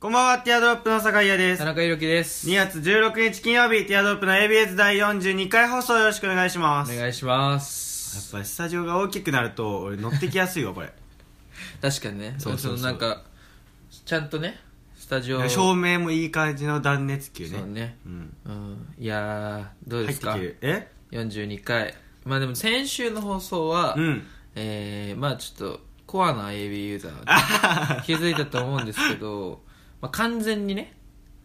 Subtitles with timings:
[0.00, 1.64] こんばんは、ティアドロップの坂井です田。
[1.64, 6.90] 中裕樹です2月16日金曜日、ティアドロップの ABS 第42回放送よろしくお願いします。
[6.92, 10.92] やっお願いしますぱりスタジオが大きくなると、俺乗ってきやすいわ、これ。
[11.82, 13.22] 確かにねそうそうそうのなんか
[14.06, 14.60] ちゃんとね
[14.96, 17.58] スタジオ照明もいい感じの断熱球ね。
[17.58, 18.36] そうねうん。
[18.46, 20.32] うんいやーどうですか？
[20.32, 20.76] 入ってきてる。
[21.10, 21.94] え？42回
[22.24, 24.24] まあでも先週の放送は、うん。
[24.54, 29.66] えー、まあちょっとコアな AB ユーザーが 気づいたと思うんですけど、
[30.00, 30.94] まあ、完全にね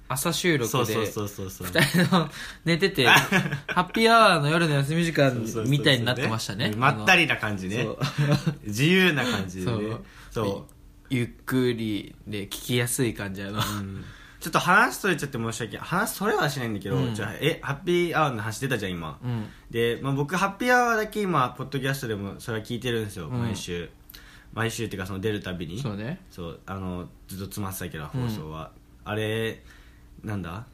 [0.10, 1.68] 朝収録でそうそうそうそうそう。
[1.68, 2.30] 二人の
[2.66, 7.98] 寝てて ハッピーアワーの夜の休み時間そうそうそうそうみたいになってましたねうんまったりな感じねそう。
[8.66, 9.78] 自由な感じでね
[10.30, 10.46] そう。
[10.46, 10.68] そ
[11.10, 13.62] ゆっくりで聞きやすい感じやな、う。
[13.62, 14.06] うん
[14.40, 15.86] ちょっと話それちゃって申し訳ない。
[15.88, 19.18] 話それはしないんだけど、うんじゃあ、え、ハッピーアワーの話出たじゃん、今。
[19.24, 23.90] うんで、まあ、僕ハッピーアワーだけ今ポッドキャストでもそれは聞いてるんですよ、うん毎週
[24.54, 25.80] 毎週っていうかその出るたびに。
[25.80, 26.22] そうね。
[26.32, 28.72] そうあのずっと詰まってたけど放送は、
[29.04, 29.62] あれ
[30.24, 30.66] なんだ？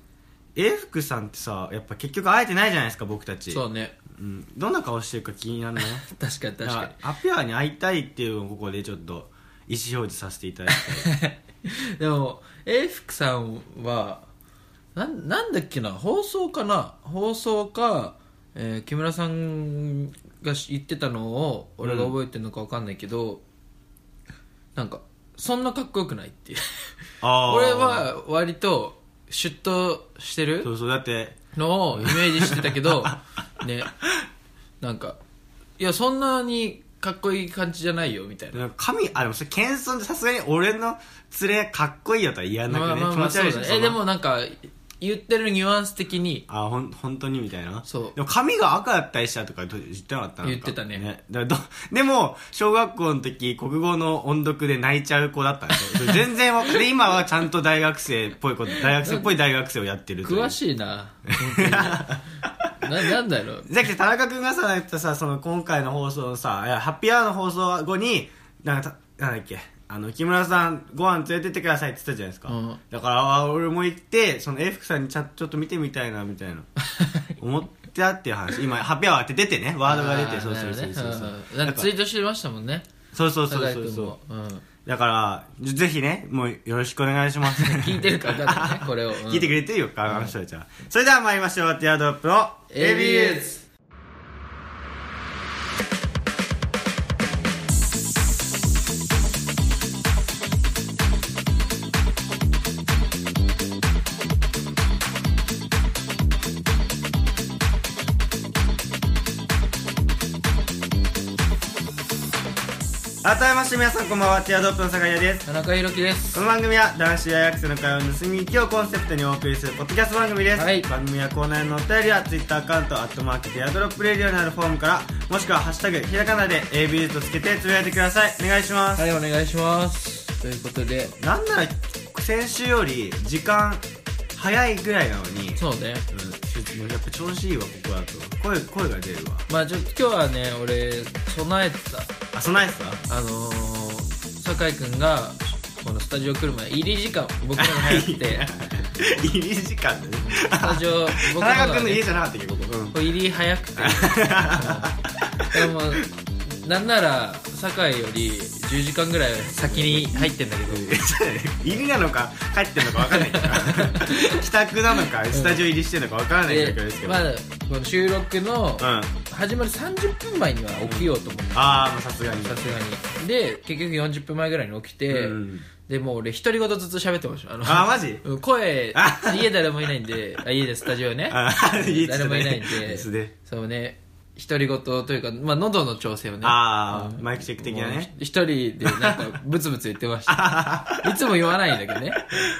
[0.55, 3.51] 永福さんってさやっぱ結局会えてないじゃないですか僕たち。
[3.51, 3.97] そうね。
[4.19, 5.81] うん、どんな顔してるか気になるね
[6.19, 9.31] 確かに確かだからハッピーアに会いたいっていうのをここでちょっと
[9.65, 10.75] 意思表示させていただき
[11.21, 14.27] たいに でも永福さんは
[14.95, 15.91] なんなんだっけな？
[15.91, 16.95] 放送かな？
[17.03, 18.17] 放送か、
[18.55, 23.41] えー木村さんが言ってたのを俺が覚えてるのか分かんないけど、
[24.79, 25.01] なんか
[25.35, 26.57] そんなかっこよくないっていう。
[27.21, 27.57] あー。
[27.57, 31.35] 俺は割とシュッとしてるそうそうだって。
[31.57, 33.03] のをイメージしてたけど
[33.67, 33.83] ね。
[34.79, 35.17] なんか
[35.77, 38.69] いやそんなにかっこいい感じじゃないよみたいな。
[38.77, 40.97] 神あでもそれ謙遜でさすがに俺の
[41.41, 43.79] 連れかっこいいよとは言わなくね、まあまあまあ気持ち悪いそうしそのだね。
[43.79, 44.39] えでもなんか
[45.01, 46.45] 言ってるニュアンス的に。
[46.47, 47.81] あほん本当にみたいな？
[47.85, 48.15] そう。
[48.15, 50.43] でも髪が赤だったりしたとか言ってなかった？
[50.43, 51.23] な言ってたね。
[51.31, 51.55] だど
[51.91, 55.75] でも小学校の時国語の音読で泣いちゃう子だったんで。
[55.75, 61.09] すよ全然わか で今はちゃんと大学生っぽいこと大学生っぽい大学生をやってる詳しいな。
[62.81, 63.65] ななんだろう。
[63.71, 68.29] だけど田中君がさ言ったさその今回の放送のさハッピーアワーの放送後に
[68.63, 69.59] なんかたなんだっけ？
[69.91, 72.79] あの木村さんご飯連れてってくださいって言ったじゃないですか、うん。
[72.91, 76.61] だからあ俺も行ってその永福さんにちゃちょっと見てみたいなみたいな。
[77.41, 78.63] 思ってあっていう話。
[78.63, 79.75] 今ハッピーアワーって出てね。
[79.75, 81.13] ワードが出てそうそうそうそう。
[81.13, 81.57] そううんうん。
[81.57, 82.83] なんかツイートしてましたもんね。
[83.13, 83.83] そうそうそうそうそう。
[83.87, 87.63] 君も、うん、だからぜひねもうよろしくお願いします。
[87.81, 89.15] 聞いてるか分かんないねこれを、うん。
[89.33, 91.79] 聞いてくれてるよあの人たちは、それでは参りましょう。
[91.79, 93.58] ティアドロップの ABS
[113.69, 115.45] して皆さんこんばんはティアドロップの酒井です。
[115.45, 116.33] 田中裕樹です。
[116.33, 120.81] この番組は男子大学生の会話を盗み聞きをコンセプトにお送りするポッドキャスト番組です、はい。
[120.81, 128.35] 番組やコーナーへのお便りは Twitter アカウントアットマークティアドロップレディオにあるフォームからもしくは「ハッシュタグひらがな」で ABS とつけてつぶやいてください。
[128.43, 130.41] お願いします、はいお願いします。
[130.41, 131.07] ということで。
[131.21, 131.67] なんなら
[132.21, 133.77] 先週より時間
[134.35, 135.93] 早いぐらいなのにそうね。
[136.13, 136.28] うん、
[136.87, 138.13] やっぱ調子いいわここだと。
[138.43, 139.31] 声声が出るわ。
[139.51, 141.03] まあちょっと今日はね俺
[141.35, 141.77] 備えて
[142.35, 143.07] あ備えてた？
[143.09, 145.31] たあのー、酒井君が
[145.83, 148.39] このスタジオ来る前入り時間僕のが早くて。
[149.23, 150.17] 入り時間で ね。
[150.29, 152.91] スタジオ 僕田中のが、ね、君の家じゃなかったっけここ、うん。
[153.01, 153.81] 入り早くて。
[155.59, 155.81] でも
[156.67, 160.69] なんなら酒井より10時間ぐらい先に入ってんだけど。
[161.65, 163.47] 入りなのか帰ってんのか分かんないけど
[164.41, 167.31] 帰宅なのかスタジオ入りしてんのか分からない状況ですけど、まだ
[167.67, 168.87] この収録のうん。
[168.87, 171.43] あ始まる30分前には起きようと思って。
[171.55, 172.43] あーまあさすがに。
[172.43, 172.77] さすが
[173.21, 173.27] に。
[173.27, 175.61] で結局40分前ぐらいに起きて、うん。
[175.89, 177.53] でもう俺独り言ずっと喋ってました。
[177.53, 178.19] あのあーマジ？
[178.23, 181.31] うん声あ家誰もいないんであ家でスタジオね。
[182.07, 182.97] 誰もいないんで。
[183.45, 183.99] そうね
[184.47, 186.39] 独り言というか、まあ、喉の調整をね。
[186.43, 187.23] ああ、うん。
[187.23, 188.15] マイクチェック的なね。
[188.19, 191.01] 一人でなんかブツブツ言ってました。
[191.09, 192.13] いつも言わないんだけどね。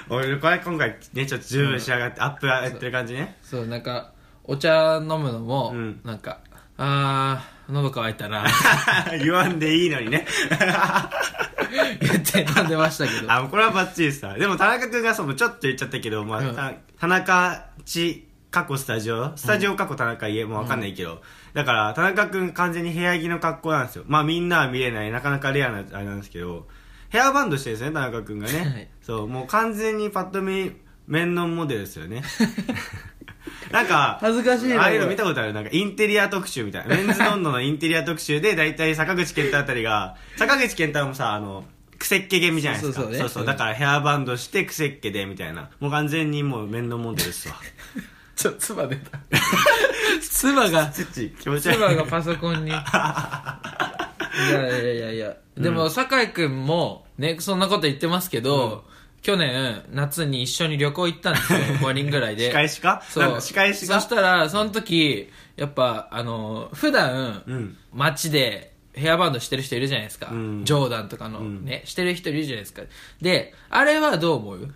[0.09, 3.37] 俺これ今回ねちょっと十分仕上がって、アップやってる感じね。
[3.41, 3.65] そう。
[3.65, 4.11] なんか
[4.43, 6.01] お茶飲むのも、うん。
[6.03, 6.39] なんか
[6.77, 8.45] あー喉乾いたな。
[9.21, 10.25] 言わんでいいのにね。
[12.01, 13.31] 言って飲んでましたけど。
[13.31, 16.55] あこれはバッチリでしたでも田中君がそうちょっと言っちゃったけど、まあうん。
[16.55, 19.37] た田中ち過去スタジオ？
[19.37, 20.45] スタジオ過去田中家？
[20.45, 21.21] もう分かんないけど、
[21.53, 24.03] だから田中君完全に部屋着の格好なんですよ。
[24.07, 25.11] まあみんなは見れない。
[25.11, 26.67] なかなかレアなあれなんですけど。
[27.09, 28.87] ヘアバンドしてるんですね田中君がね、はい。
[29.01, 29.27] そう。
[29.27, 30.73] もう完全にパッと見
[31.07, 32.21] 面のモデルですよね。
[33.71, 35.53] なんか恥ずかしいなああいうの見たことある？
[35.53, 36.95] なんかインテリア特集みたいな。
[36.95, 41.65] メンズノンノのインテリア特集で大体坂口健太あたりが坂口健太もさあの
[41.97, 43.01] くせっ気気味じゃないですか。
[43.01, 43.29] そうそうね。
[43.37, 45.69] うんだからヘアバンドしてくせっ気でみたいな。
[45.79, 47.55] もう完全にもう面倒モデルですわ
[48.39, 49.19] ちょ妻出た。
[50.21, 50.89] 妻が。
[50.89, 51.75] 土気持ち悪い。
[51.75, 52.71] 妻がパソコンに。
[52.71, 52.79] いや
[54.49, 55.35] いやいやいや。
[55.57, 58.85] でも酒井君もねそんなこと言ってますけど、
[59.21, 61.59] 去年夏に一緒に旅行行ったんですよ。
[61.83, 62.47] 5人ぐらいで。
[62.47, 63.03] 仕返しか？
[63.09, 63.23] そう。
[63.23, 67.77] なんか仕返しかそしたらその時やっぱあの普段、うん。
[67.93, 70.63] 街でヘアバンドしてる人いるじゃないですか、うん。
[70.63, 71.41] ジョーダンとかの。
[71.41, 72.83] ね、してる人いるじゃないですか。
[73.21, 74.73] であれはどう思う？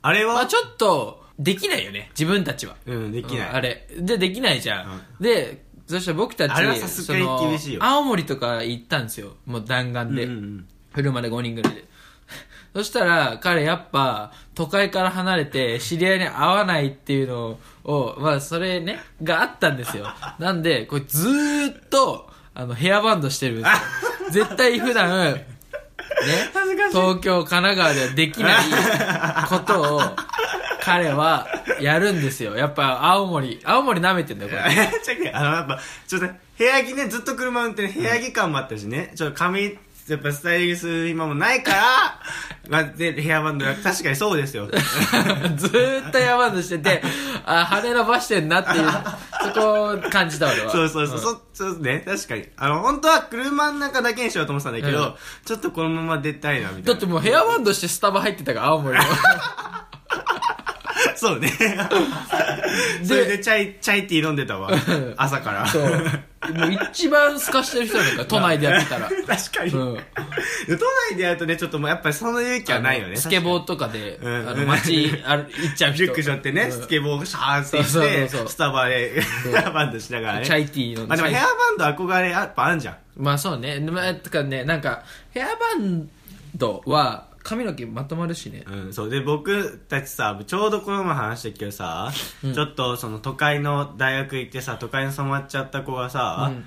[0.00, 2.76] あれは、まあちょっとできないよね自分たちは。
[2.86, 3.48] うんできない。
[3.48, 3.86] うんあれ。
[3.98, 7.80] でできないじゃん、でそしたら僕たちあれはさすがに厳しいよ。
[7.80, 9.34] その青森とか行ったんですよ。
[9.46, 11.84] もう弾丸で、うんうん車で5人ぐらいで。
[12.74, 20.06] そしたら彼やっぱ都会から離れて知り合いに会わないっていうのをまあそれねがあったんですよ。
[20.38, 23.64] なんでこれずーっとあのヘアバンドしてるんで
[24.30, 24.44] すよ。
[24.44, 25.46] 絶対普段ね
[26.54, 27.00] 恥ずかしい。
[27.00, 28.64] 東京神奈川ではできない
[29.48, 30.02] ことを
[30.84, 31.46] 彼は
[31.80, 32.56] やるんですよ。
[32.56, 34.74] やっぱ青森青森舐めてんだよこれ。
[35.04, 36.26] ちょっとあの、やっぱ、ちょっと、
[36.58, 41.82] 部屋着ね、ずっと車運転、部屋着感もあったしね、ちょっと髪、やっぱスタイリスト今もないから、
[42.68, 44.66] まあ、で、ヘアバンドが、確かにそうですよ。
[45.54, 47.00] ずーっとヘアバンドしてて
[47.46, 48.90] あ羽伸ばしてんなっていう
[49.54, 50.72] そこを感じた俺は。
[50.72, 52.48] そうそうそう、そそうね、確かに。
[52.56, 55.14] あの、本当は車の中だけにしようと思ってたんだけど、うん。
[55.44, 56.86] ちょっとこのまま出たいな、みたいな。
[56.88, 59.04] だってもうヘアバンドしてスタバ入ってたから青森の
[61.16, 61.48] そうね。
[63.04, 64.70] それでチャイ、チャイティー飲んでたわ。
[65.16, 65.66] 朝から。
[65.66, 65.82] そう
[66.54, 69.70] もう一番透かしてる人なんだから都内でやってたら 確かに。
[69.70, 69.96] うん
[70.68, 70.74] 都
[71.10, 73.16] 内でやるとね、ちょっともうやっぱりその勇気はないよね。
[73.16, 79.22] スケボーとかで、うんあの街ある行っちゃう人リュック背負ってね、うんスケボーシャーってって、そうそうそうスタバで
[79.52, 80.46] ヘアバンドしながらね。
[80.46, 81.42] チャイティーのまあでもヘア
[81.78, 82.96] バンド憧れやっぱあんじゃん。
[83.16, 86.08] まあそうねまあとかねなんかヘアバン
[86.56, 88.64] ドは髪の毛まとまるしね。
[88.66, 89.10] うん、そう。
[89.10, 96.64] で、僕たちさ、ちょうどこの前話したけどさ、ちょっとその都会の大学行ってさ、都会に染まっちゃった子がさ、うん。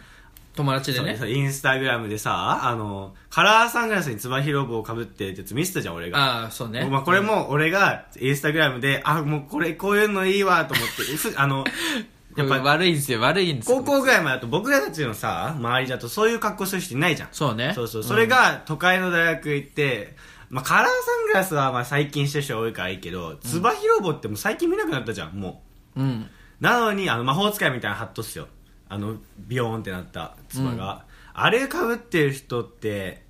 [0.56, 1.18] 友達でね。
[1.18, 6.18] そうインスタグラムでさ、あの、カラーサングラスにつば広帽をかぶってってやつ見せたじゃん、俺が。
[6.18, 6.86] ああそうね。
[6.86, 11.66] まあこれも俺がインスタグラムで、あ、もうこれ、こういうのいいわと思って、ふあの、
[12.36, 13.78] やっぱ悪いんですよ悪いんですよ。
[13.78, 17.30] 高校ぐらいまでだと僕らたちのさ、周りだとそういう格好する人いないじゃん。
[17.32, 17.72] そうね。
[17.74, 18.04] そうそう。
[18.04, 20.16] それが都会の大学行って、
[20.56, 20.90] まあカラーサ
[21.24, 25.62] ングラスはまあ最近してる人多いからいいけど、つば広帽ってもう最近見なくなったじゃん、も
[25.98, 26.30] うんう。
[26.62, 28.48] なのに、あの魔法使いみたいなハットっすよ。
[28.88, 31.04] あの、ビヨーンってなったつばが。
[31.34, 33.26] あれ被ってる人って、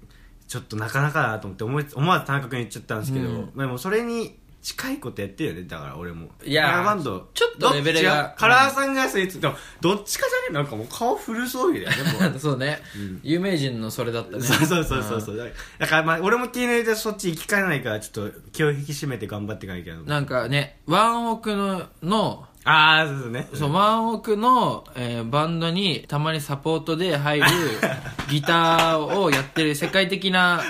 [0.48, 6.28] ちょっとなかなかだなと思って思い思わず田中君言っちゃったんですけど、うんまあでもそれに近いことやってるよね、だから俺も。
[6.44, 7.30] いやーバンド。
[7.36, 11.96] ちょっとレベルがどっちカラーサングラスについても、どっちかじゃねなんかもう顔古そうだよね、
[12.32, 12.40] もう。
[12.40, 12.82] そうね、
[13.22, 15.54] 有名人のそれだったねそうそうそうそうそう。
[15.78, 20.02] だからまあ俺も気に入れてそっち行きかねないから、ちょっと気を引き締めて頑張っていかないけど。
[20.02, 23.48] なんかねワンオクののああ、そうそうね。
[23.54, 27.46] そう、ワンオクの、えーバンドにたまにサポートで入る
[28.32, 30.64] ギターをやってる世界的な、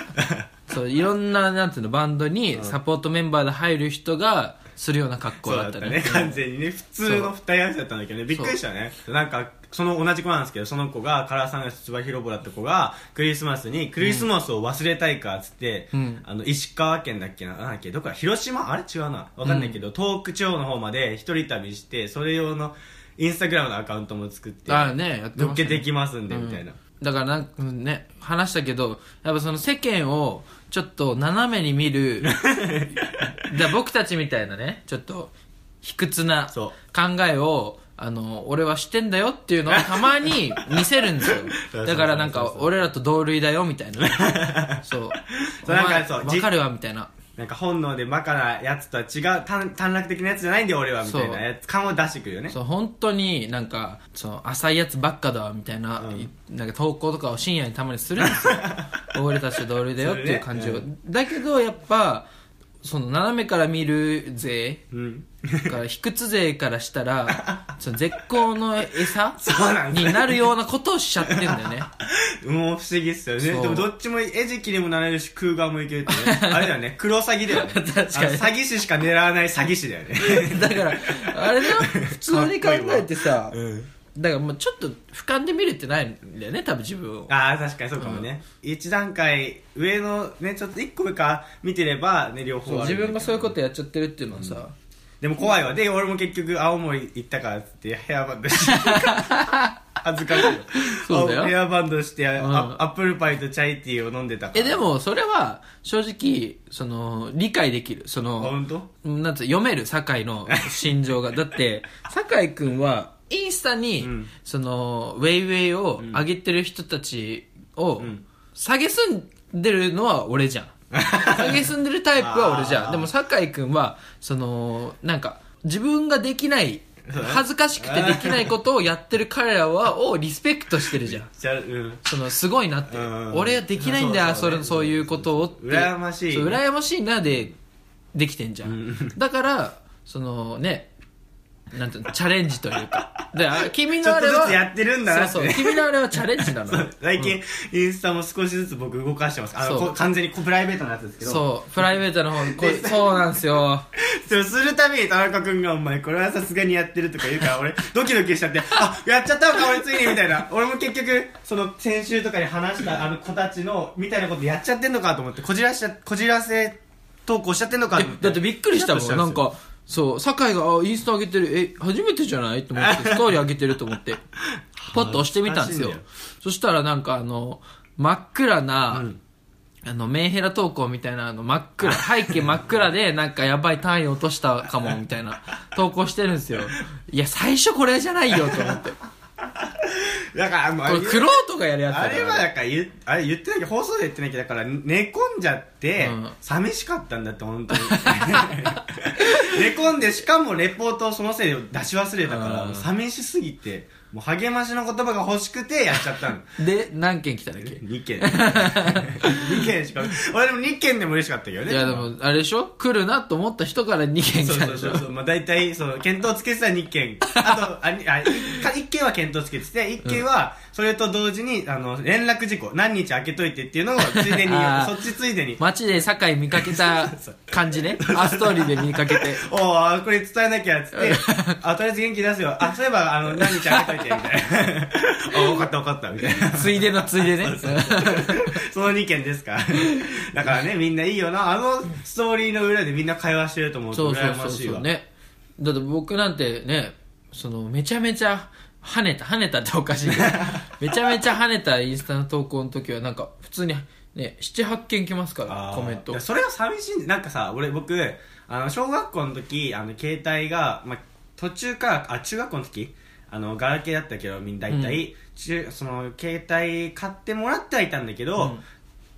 [0.68, 6.02] そう、いろんな、なんていうの、バンドにサポートメンバーで入る人がするような格好だったねね。。
[6.02, 6.70] 完全にね。
[6.70, 8.24] 普通の二人足だったんだけどね。
[8.26, 8.92] びっくりしたね。
[9.08, 18.70] なんか、その同じ子なんですけど、その子が、カラーサングラスつば広ぼだった子が、クリスマスに、クリスマスを忘れたいか、つって、うんあの、石川県だっけな、なんだっけ、どこか、広島？
[18.70, 18.82] あれ？
[18.82, 19.28] 違うな。
[19.36, 22.74] わかんないけど、東北地方の方まで一人旅して、それ用の、
[23.18, 26.72] インスタグラムのアカウントも作って、ああね、やって乗っけてきますんで、みたいな。
[27.02, 32.22] だからなんかね、話したけど、やっぱその世間をちょっと斜めに見る、
[33.58, 35.30] だ僕たちみたいなね、ちょっと
[35.80, 41.84] 卑屈なそう考えを、あの、俺はしてんだよっていうのをたまに見せるんです そうそうそよ。
[41.84, 44.82] うだからなんか、俺らと同類だよみたいな。
[44.84, 45.10] そう。
[45.66, 47.08] そうなんかお前そうわかるわみたいな。
[47.36, 52.48] なんか本能でバカなやつとは違う短短絡的なやつじゃないんで俺はみたいなやつ感を出してくるよね。
[52.48, 56.16] そう、本当になんか、そう、浅いやつばっかだわみたいな、うん。
[56.16, 58.54] いなんか投稿とかを深夜にたまにするんですよ。
[59.22, 60.74] 俺たちと同類だよっていう感じを。
[60.76, 62.26] それだけど、やっぱ、
[62.86, 65.24] その斜めから見る勢うん
[65.70, 71.80] から卑屈勢からしたら その絶好の餌そうなんですになるようなことをしちゃってんだよね
[72.46, 73.42] もう不思議っすよね。
[73.42, 76.38] でそうもどっちも餌食にもなれるし、空側もいけるってね。
[76.52, 77.72] あれだよね、黒詐欺だよね。
[77.74, 80.14] 確かにあの詐欺師しか狙わない詐欺師だよね。
[80.60, 80.92] だから
[81.36, 81.76] あれだよ
[82.08, 83.84] 普通に考えてさうん。
[84.18, 87.26] だからもうちょっと俯瞰で見れてないんだよね多分自分を。
[87.28, 88.42] ああ、確かにそうかもね。
[88.62, 94.68] 一段階上のね、ちょっと一個上から見てれば、ね、両そう方ある自分がそういうことやっちゃってるっていうのはさ、
[95.20, 95.74] でも怖いわ。
[95.74, 98.72] で、俺も結局青森行ったからっつってヘアバンドして。
[100.06, 100.42] 恥ずかしい
[101.08, 101.44] そうだよ。
[101.46, 102.82] ヘアバンドして、あん。
[102.82, 104.60] アップルパイとチャイティーを飲んでたから。
[104.60, 108.04] えでもそれは正直その理解できる。
[108.06, 108.66] そあの本
[109.02, 109.08] 当？
[109.08, 111.32] なんつう読める酒井の心情が。
[111.32, 114.26] だって酒井君はインスタに、うん。
[114.44, 118.24] そのウェイウェイを上げてる人たちをん。
[118.54, 120.66] 下げすんでるのは俺じゃん。
[120.92, 122.92] 下げすんでるタイプは俺じゃん。
[122.92, 131.28] でも酒井君はそのなんか自分ができない恥ずかしくてできないことをやってる彼らはを リスペクトしてるじゃん。
[131.38, 131.98] じゃあうん。
[132.04, 133.34] そのすごいなって、うん。
[133.34, 134.56] 俺はできないんだよそうそうね。
[134.56, 135.66] それそういうことをって。
[135.66, 136.34] 羨ましい。
[136.34, 137.52] そう羨ましいなで
[138.14, 138.96] できてんじゃん。
[139.16, 140.90] だからそのね
[141.72, 143.12] なんていうのチャレンジというか。
[143.34, 145.32] であ君ちょっとのあれはずつやってるんだなって。
[145.32, 147.42] そうそう君のあれはチャレンジなの そう最近、
[147.72, 149.54] インスタも少しずつ僕動かしてます。
[149.56, 149.88] あのそう。
[149.88, 151.32] こ完全にこプライベートなやつですけど。
[151.32, 153.82] そうプライベートの方にこう そうなんですよ。
[154.28, 160.46] そうするたびに田中君が「お前これはさすがにやってる」とか言うから俺ドキドキしちゃって「あやっちゃったのか俺ついに」みたいな。
[160.50, 166.78] 俺も結局その先週とかに話したあの子たちのみたいなことやっちゃってんのかと思ってこじらしちゃこじらせ
[167.26, 168.20] 投稿しちゃってんのかと思って。
[168.22, 169.16] えだってびっくりしたもん。
[169.16, 169.52] なんか
[169.86, 171.56] そう酒井があインスタ上げてる。
[171.58, 172.64] え初めてじゃない？
[172.64, 174.16] と思って ストーリー上げてると思って。
[174.94, 175.92] パッと押してみたんですよ。
[176.42, 177.60] そしたらなんかあの
[177.96, 179.20] 真っ暗な、うん。
[179.88, 185.40] あの、メンヘラ投稿みたいな、あの、真っ暗、 背景真っ暗で、なんかやばい単位落としたかも、みたいな、
[185.76, 186.62] 投稿してるんですよ。
[187.12, 188.92] いや、最初これじゃないよ、と思って。
[190.34, 192.36] だからもうクロートがやるやつだあれは。
[192.36, 196.30] だから言うあれ言ってなきゃ放送で言ってなきゃだから寝込んじゃって、うん。
[196.40, 197.80] 寂しかったんだって本当に。
[199.60, 206.38] 寝込んでしかもレポートをそのせいで出し忘れたから寂しすぎてもう励ましの言葉が欲しくてやっちゃったの。
[206.64, 208.20] で、何件来たんだっけ？2件。
[209.50, 210.02] 2件しか。
[210.34, 211.72] 俺でも2件でも嬉しかったけどね。
[211.72, 212.64] いや、でも、あれでしょ？
[212.64, 214.90] 来るなと思った人から2件来たんでしょ？
[214.90, 217.18] そうそうそう、まあ、大体その検討つけてた2件。
[217.34, 218.22] あとあにあ
[218.62, 224.86] 1件は検討つけてて1件はそれと同時にあの連絡事項何日空けといてっていうのをついでに あー。
[224.86, 225.56] そっちついでに。
[225.58, 227.10] 街で酒井見かけた
[227.50, 227.96] 感じね。
[228.14, 229.34] あ、ストーリーで見かけて。
[229.50, 231.14] おーこれ伝えなきゃっつって。
[231.62, 232.62] あとりあえず元気出すよ。
[232.62, 234.42] あそういえばあの何日空けといてみたい
[234.76, 234.88] な。
[235.34, 236.50] あ分かった分かったみたいな。
[236.50, 237.46] ついでのついでね。
[238.70, 239.52] その2件ですか。
[239.52, 239.64] ら
[240.34, 241.52] だからねみんないいよな。
[241.52, 244.50] あのストーリーの裏でみんな会話してると思うとそうそう羨ましいわ。
[244.50, 244.82] そうそう。
[244.82, 245.10] ね。
[245.58, 246.92] だって僕なんてね
[247.32, 248.50] そのめちゃめちゃ
[248.86, 250.22] 跳ねた跳ねたって おかしいけど
[250.80, 253.74] めちゃめちゃ跳ねたインスタの投稿の時はなんか普通に
[254.14, 256.18] ね78件来ますからコメント。
[256.20, 257.94] それが寂しいなんかさ俺僕
[258.48, 260.98] あの小学校の時あの携帯が、まあ、
[261.36, 262.94] 途中からあ中学校の時？
[263.28, 268.64] あのガラケーだったけどみんな大体、中その携帯買ってもらってはいたんだけど、うん。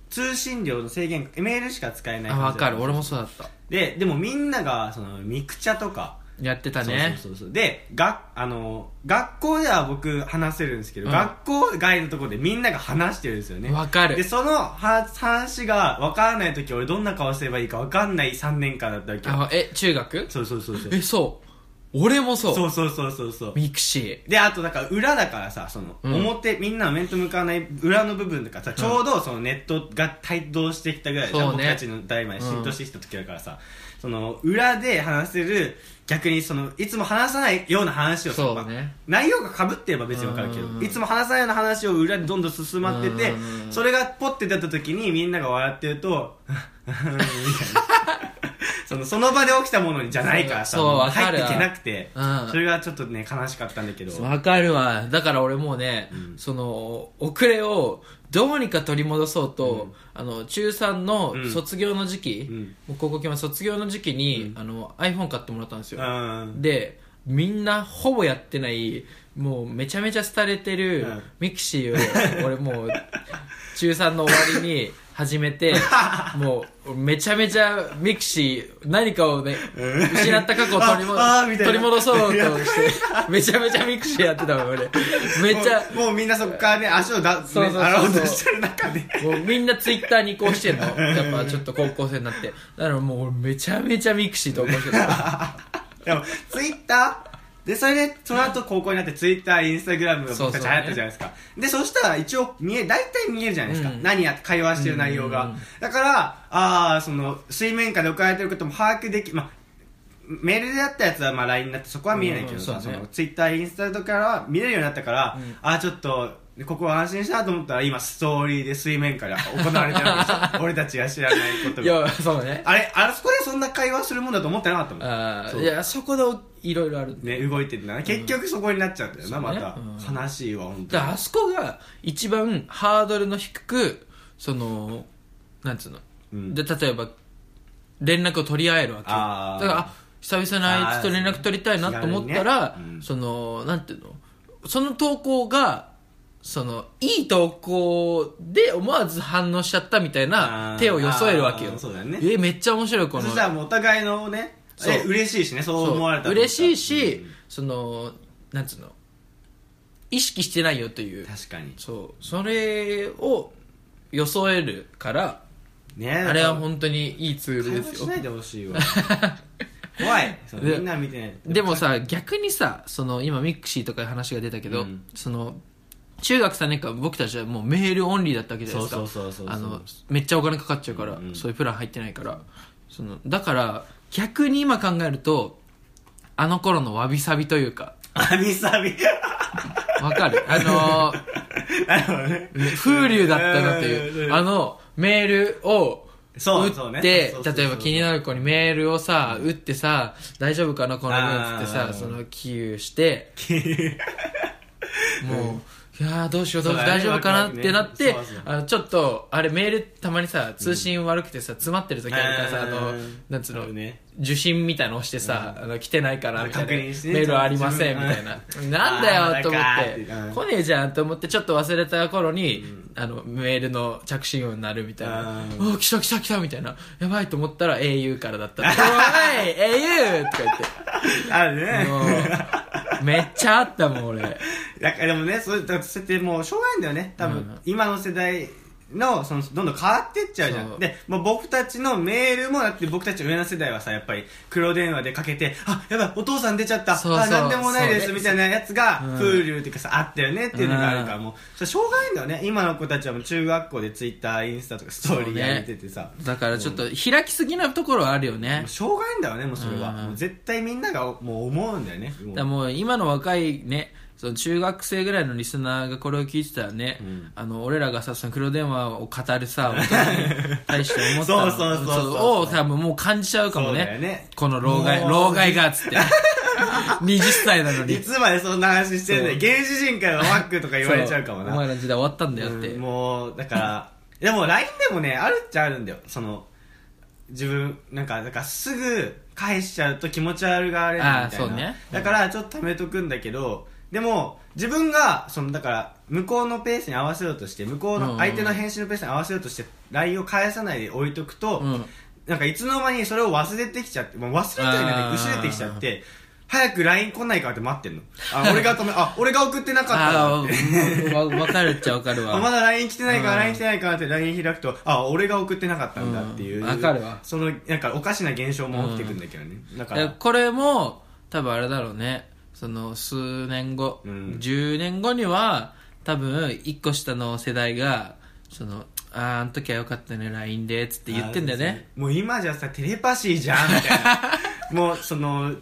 [0.09, 2.81] 通信量の制限メールしか使えないあ分かる。
[2.81, 3.49] 俺もそうだった。
[3.69, 7.15] ででもみんながそのミクチャとかやってたね。
[7.17, 11.13] そうそうそうでがあの学校では僕話せるんですけど、うん。
[11.13, 13.69] 学校外のところでみんなが話してるんですよね。
[13.69, 14.15] 分かる。
[14.15, 19.35] でそのは話が分からない時俺どんな顔すればいいか分かんない3年間だったわけよ。
[19.35, 20.25] あえ中学？
[20.29, 20.95] そうそうそうそう。
[20.95, 21.49] えそう。
[21.91, 22.55] 俺もそう。
[22.55, 23.53] そうそうそうそうそう。
[23.55, 26.13] ミクシであとだから裏だからさその、うん。
[26.13, 31.63] 表みんなの面と向かわない裏の部分とかさちょうどそのネットが帯同してきたぐらいじゃん、そうね。
[31.63, 33.57] 僕たちの代まで浸透してきた時だからさ、
[33.99, 35.77] その裏で話せる
[36.09, 38.95] 逆にそのいつも話さないような話をそうね。
[39.05, 40.83] 内容が被ってれば別に分かるけどうん。
[40.83, 43.71] いつも話さないような話を裏でどんどん進まっててうん。
[43.71, 46.39] それがポッて出た時にみんなが笑ってると
[46.87, 47.19] みたいな
[48.87, 51.37] そのその場で起きたものじゃないからさそうもわかる。
[51.37, 52.47] 入っていけなくてうん。
[52.49, 54.23] それがちょっとね悲しかったんだけど。
[54.23, 55.03] わかるわ。
[55.11, 56.37] だから俺もうね、うん。
[56.39, 58.01] その遅れを
[58.31, 59.93] どうにか取り戻そうと、うん。
[60.15, 61.51] あの中3のうん。
[61.51, 62.75] 卒業の時期、うん。
[62.87, 64.59] もう高校決まる卒業の時期に、うん。
[64.59, 66.61] あの iPhone 買ってもらったんですよ、うん。
[66.61, 71.23] でみんなほぼやってないもうめちゃめちゃ廃れてるうん。
[71.39, 72.89] ミクシーを俺もう
[73.75, 75.73] 中3の終わりに始めて
[76.37, 80.11] もうめちゃめちゃミクシー何かをねうん。
[80.13, 81.15] 失った過去を取りも
[81.57, 82.91] 取り戻そうとして
[83.29, 84.89] めちゃめちゃミクシーやってたもん俺。
[85.43, 87.83] めっちゃもうみんなそこからね足をだそうそうそうそう。
[87.83, 89.05] ね洗おうとしてる中で。
[89.23, 90.83] もうみんなツイッターに移行してんの。
[90.83, 92.47] やっぱちょっと高校生になって。
[92.77, 95.57] だからもう俺めちゃめちゃミクシー投稿してた
[96.09, 97.29] でもツイッター
[97.65, 104.01] でそれでその後高校になってツイッターインスタグラムが僕たち流行ったじゃないですか、でそしたら一応見え大体見えるじゃないですか、うん。
[104.01, 105.49] 何やって会話してる内容が、うん。
[105.49, 109.49] うんうんだからああその水面下で置かれてることも把握できまあ
[110.25, 112.81] メールであったやつはまあ LINE になってそこは見えないけどさ、うん。
[112.81, 112.97] そうね。
[112.97, 115.55] そのツイッターインスタとかは見れるようになったから、うん。
[115.61, 121.83] ああちょっとでここは安心したと思ったら今ストーリーで水面下で行われてるわけでしょ 俺たちが知らないことが。
[121.83, 122.61] いやそうね。
[122.65, 124.93] あれあそこでそんな会話するもんだと思ってなかった。
[124.93, 126.23] もんそうあーいやそこで
[126.61, 128.03] いろいろあるね動いてるんだな。
[128.03, 130.17] 結局そこになっちゃうんだよな、まそうね。
[130.17, 130.87] た、悲しいわ本当に。
[130.89, 134.05] だからあそこが一番ハードルの低く
[134.37, 135.05] その
[135.63, 135.99] なんつうの、
[136.33, 136.53] うん。
[136.53, 137.07] で例えば
[138.01, 139.17] 連絡を取り合えるわけよ。
[139.17, 139.61] あー。
[139.61, 142.95] だからあ久々にあいつと連絡取りたいなと思ったら、気軽にね。
[142.95, 144.13] うんそのなんていうの？
[144.65, 145.88] その投稿が
[146.41, 151.77] そのいい投稿で思わず反応しちゃったみたいな手をよそえるわけよ。
[151.77, 152.19] そうだよね。
[152.21, 153.23] えめっちゃ面白いこの。
[153.23, 154.93] そしたらもうお互いのねそう。
[154.93, 155.95] え嬉しいしねそうそう。
[155.95, 156.31] 思われたら。
[156.31, 157.31] 嬉しいし、うん。
[157.49, 158.13] その
[158.53, 158.91] なんつうの
[160.11, 161.27] 意識してないよという。
[161.27, 161.73] 確かに。
[161.77, 162.23] そう。
[162.23, 163.51] それを
[164.11, 165.43] 装えるから
[165.97, 168.05] ねあれは本当にいいツールですよ。
[168.05, 168.79] しないでほしいわ。
[169.99, 170.39] 怖い。
[170.53, 175.03] みんな見てないでもさ逆にさその今ミクシーとかで話が出たけど、うん。
[175.13, 175.57] その
[176.21, 179.23] 中学3年間僕たちはもうメールオンリーだったわけじゃないですか。
[179.47, 181.35] あのめっちゃお金かかっちゃうから、うんうん。
[181.35, 182.39] そういうプラン入ってないから。
[182.89, 185.59] そのだから逆に今考えると
[186.35, 187.95] あの頃のわびさびというか。
[188.13, 188.95] アミサビ
[190.01, 190.43] わかる？
[190.47, 191.13] あの
[191.87, 192.51] なるほどね。
[192.77, 194.27] 風流だったなっていう。
[194.27, 194.33] うん。
[194.33, 196.99] あのメールを打そうそうね。
[196.99, 203.33] って例えば気になる子にメールをさ打ってさ大丈夫かなこの分っつってさそのキーして。
[205.23, 208.15] もういやーどうしようどうしよう大丈夫かなってなって
[208.45, 213.67] あのちょっとあれメールたまにさ通信悪くてさ詰まってる時あるからさあのうんなんつうの
[214.19, 217.13] 受信みたいの押してさ、あの来てないかなみたいな、確認してね。
[217.15, 219.95] メールありませんみたいな、なんだよと思あって。
[220.01, 225.43] ーなん来ねえじゃんと思ってちょっと忘れた頃に、あのメールの着信音になるみたいな。
[225.59, 226.75] うん「お来た来た来た」みたいな。
[226.99, 228.75] やばいと思ったら au からだった「おい au!」
[230.31, 230.57] とか言っ
[231.27, 231.33] て。
[231.33, 231.85] あるね。
[231.85, 232.01] も
[233.01, 234.21] うめっちゃあったもん俺。
[234.81, 237.13] だからでもねそうだからそうやってもうしょうがないんだよね。
[237.17, 237.59] 多分、うん。
[237.65, 238.49] 今の世代
[238.93, 240.77] のそのどんどん変わってっちゃうじゃそう。
[240.77, 246.97] んでもう僕たちのメールもだって僕たち上の世代はさやっぱり黒電話でかけてあやばいお父さん出ちゃった。
[246.97, 247.21] そうそう。
[247.21, 248.13] あなんでもないですそう。
[248.15, 249.15] ねみたいなやつがうん。
[249.17, 251.23] Hulu っていうかさあったよねっていうのがあるからうん。
[251.23, 252.41] もうそれしょうがないんだよね。
[252.43, 258.59] 今の子たちはもう中学校で Twitter インスタとかストーリーやめててさ、だからちょっと開きすぎなところはあるよね。
[258.59, 260.05] もうしょうがないんだよねもうそれは、うん。
[260.07, 262.13] もう絶対みんながもう思うんだよね。
[262.23, 262.35] もう。
[262.35, 267.31] だからもう今の若いねその中学生ぐらいのリスナーがこれを聞いてたらね、うん。
[267.35, 271.51] あの俺らがさその黒電話を語るさ 大人に対して思ったの。
[271.51, 275.97] そうそうそうを多分もう感じちゃうかもねよねこの老害老害がっつって
[277.01, 286.45] 20歳なのにいつまでそんな話してんだよそう原始人からのワックとか言われちゃうかもなそお前らの時代終わったんだよって、うんもうだからでも LINE でもねあるっちゃあるんだよその
[287.29, 301.85] 自分なんかなんかすぐ返しちゃうと気持ち悪がられるみたいなねだからちょっと貯めとくんだけどでも自分がそのだから向こうのペースに合わせようとして向こうの相手の返信のペースに合わせようとして LINE を返さないで置いとくと、うん。
[302.27, 306.03] なんかいつの間にそれを忘れてきちゃって、もう忘れてるん薄れてきちゃって
[306.47, 308.01] 早く LINE 来ないかって待ってんの。
[308.33, 310.19] あ俺が止めあ俺が送ってなかった。
[310.19, 310.45] あわ
[311.27, 312.35] 分かるっちゃ分かるわ。
[312.35, 316.67] あまだ LINE 来てないからうん LINE 来てないからって LINE 開くとあ俺が送ってなかったんだっていう、うん。
[316.67, 317.19] わかるわ。
[317.23, 320.09] そのなんかおかしな現象も起きてくんだけどね、だから。
[320.09, 322.27] これも多分あれだろうね
[322.59, 324.37] その数年後、うん。
[324.41, 328.15] 10年後には多分1個下の世代が
[328.49, 331.87] そのあーあの時はよかったね LINE でっつって言ってんだよね。
[331.95, 334.21] もう今じゃさテレパシーじゃんみたいな。
[334.77, 335.53] もうその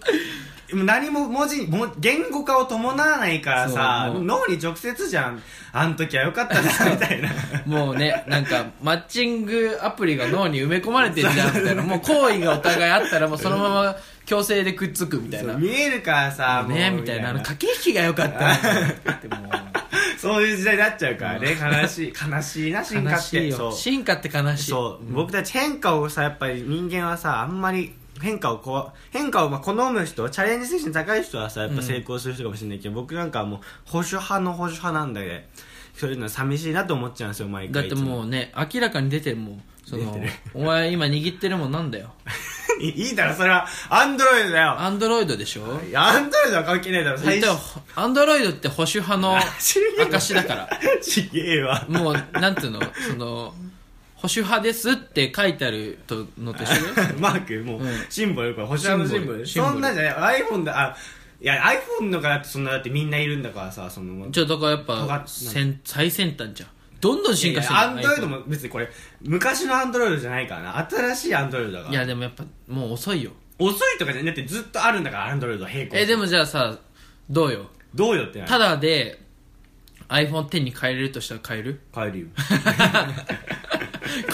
[0.73, 5.43] 何も文字もう言語化を伴わないからさ脳に直接じゃん。
[5.73, 7.29] あの時はよかったなみたいな。
[7.67, 11.83] もうねなんかマッチングアプリが脳に埋め込まれてるじゃんみたいな。
[11.83, 13.95] もう行為がお互いあったらもうそのまま
[14.27, 15.53] 強制でくっつくみたいな。
[15.53, 17.29] 見えるからさもうねみたいな。
[17.29, 18.55] あの駆け引きが良かった
[20.19, 23.51] そういう時代になっちゃうからね悲しい悲しいな進化って。
[23.71, 24.69] 進化って悲しい。
[24.69, 35.33] そう、僕たち変化をさやっぱり人間はさあんまり変化をこう変化をまあ好む人チャレンジ精神高い人はさやっぱ成功する人かもしれないけど、僕なんかはもう保守派の保守派なんだけど
[35.95, 40.19] そういうのは寂しいなと思っちゃうんですよ毎だってももうね明らかに出てるもんその
[40.53, 42.13] お前今握ってるもんなんだよ。
[42.81, 43.65] いいいだろそれは。
[43.89, 44.79] アンドロイドだよ。
[44.79, 45.81] アンドロイドでしょ？
[45.87, 47.17] いやアンドロイドは関係ないだろ。
[47.21, 47.57] 言ったら
[47.95, 50.69] アンドロイドって保守派の 証だから。
[51.01, 51.85] ちげえわ。
[51.87, 52.81] もうなんていうの？
[53.09, 53.53] その
[54.15, 56.93] 保守派ですって書いてあるとのと一緒？
[56.93, 58.05] だ よマークもう、うん。
[58.09, 59.45] シンボルこれ星のシンボル。
[59.47, 59.73] シンボル。
[59.73, 60.43] そんなんじゃない。
[60.43, 60.97] iPhone だあ
[61.41, 61.63] いや
[62.01, 66.69] iPhone のからってそんなだってみんないるんだからさそのちょだからやっぱ先最先端じゃん
[66.99, 68.89] どんどん進化してるアンドロイドも別にこれ
[69.21, 73.31] 昔のアンドロイドじゃないからな新しいアンドロイドだからいやでもやっぱもう遅いよ。
[73.59, 75.97] 遅いとかじゃなくてずっとあるんだからアンドロイド並行。
[75.97, 76.77] えでもじゃあさ
[77.29, 77.65] どうよ？
[77.95, 79.19] どうよってなただで
[80.09, 81.81] iPhone10 に変えれるとしたら変える？
[81.93, 82.27] 変えるよ。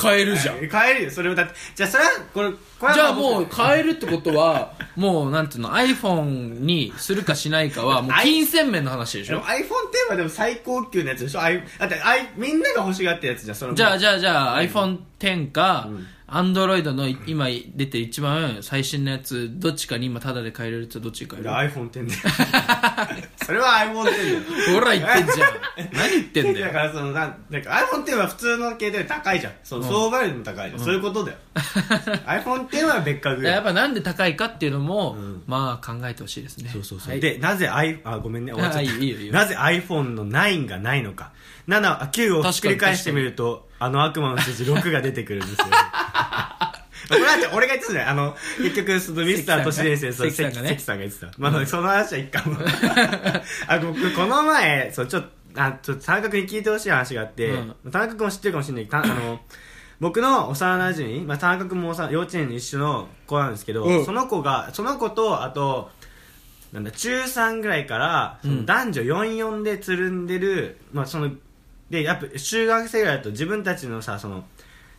[0.01, 0.57] 変えるじゃん。
[0.69, 1.11] 変えるよ。
[1.11, 9.63] それをだってじゃあそれはこれこれはじゃあもう変えるってことはもうなんていうの iPhone にするかしないかはもう金銭面の話でしょ？iPhone10
[10.09, 11.41] はでも最高級のやつでしょ？
[11.41, 15.89] あいだってあいみんなが欲しがってるやつじゃんそのじゃあじゃあじゃあ iPhone10 か
[16.33, 22.11] Android の今出てる一番最新のやつどっちかに今タダで買えれるとどっちに買えいるや iPhone10 で。
[23.45, 25.49] それは iPhone10 だよほら言ってんじゃん。
[25.93, 29.53] 何言ってんだだよからそのなんなんか iPhone10 は普通の携帯より高いじゃん。
[29.63, 31.37] その相場よりも高いじゃん、そういうことだよ。
[31.53, 33.49] iPhone10 は別格よ。
[33.49, 35.43] やっぱなんで高いかっていうのも、ん。
[35.45, 36.69] まあ考えてほしいですね。
[36.73, 37.19] そうそうそう、はい。
[37.19, 38.91] でなぜ i あごめんね終わっちゃった。
[38.91, 39.33] あいいよいいよ。
[39.33, 41.31] なぜ iPhone の9がないのか。
[41.67, 45.65] 7あ9をひっくり返してみるとあの悪魔の数字6が出てくるんですよ。
[47.09, 48.09] これは俺が言ってたじゃん。
[48.11, 50.69] あの結局そのミスター都市伝説と関関さんがね。
[50.69, 51.31] 関さんが言ってた。
[51.37, 52.57] まあ、その話は一回も。
[53.67, 57.91] あ僕この前そうちょっとあちょっと田中君に聞いてほしい話があって、うん。
[57.91, 58.85] 田中君も知ってるかもしれない。
[58.85, 59.41] けどたあの
[59.99, 64.05] 僕の幼馴染、まあ、田中君も幼幼稚園に一緒の子なんですけど、うん。
[64.05, 65.91] その子がその子とあと
[66.71, 71.31] なんだ中3ぐらいから男女44でつるんでる、まあその
[71.93, 74.43] でやっぱ中学生ぐらいだと自分たちのさその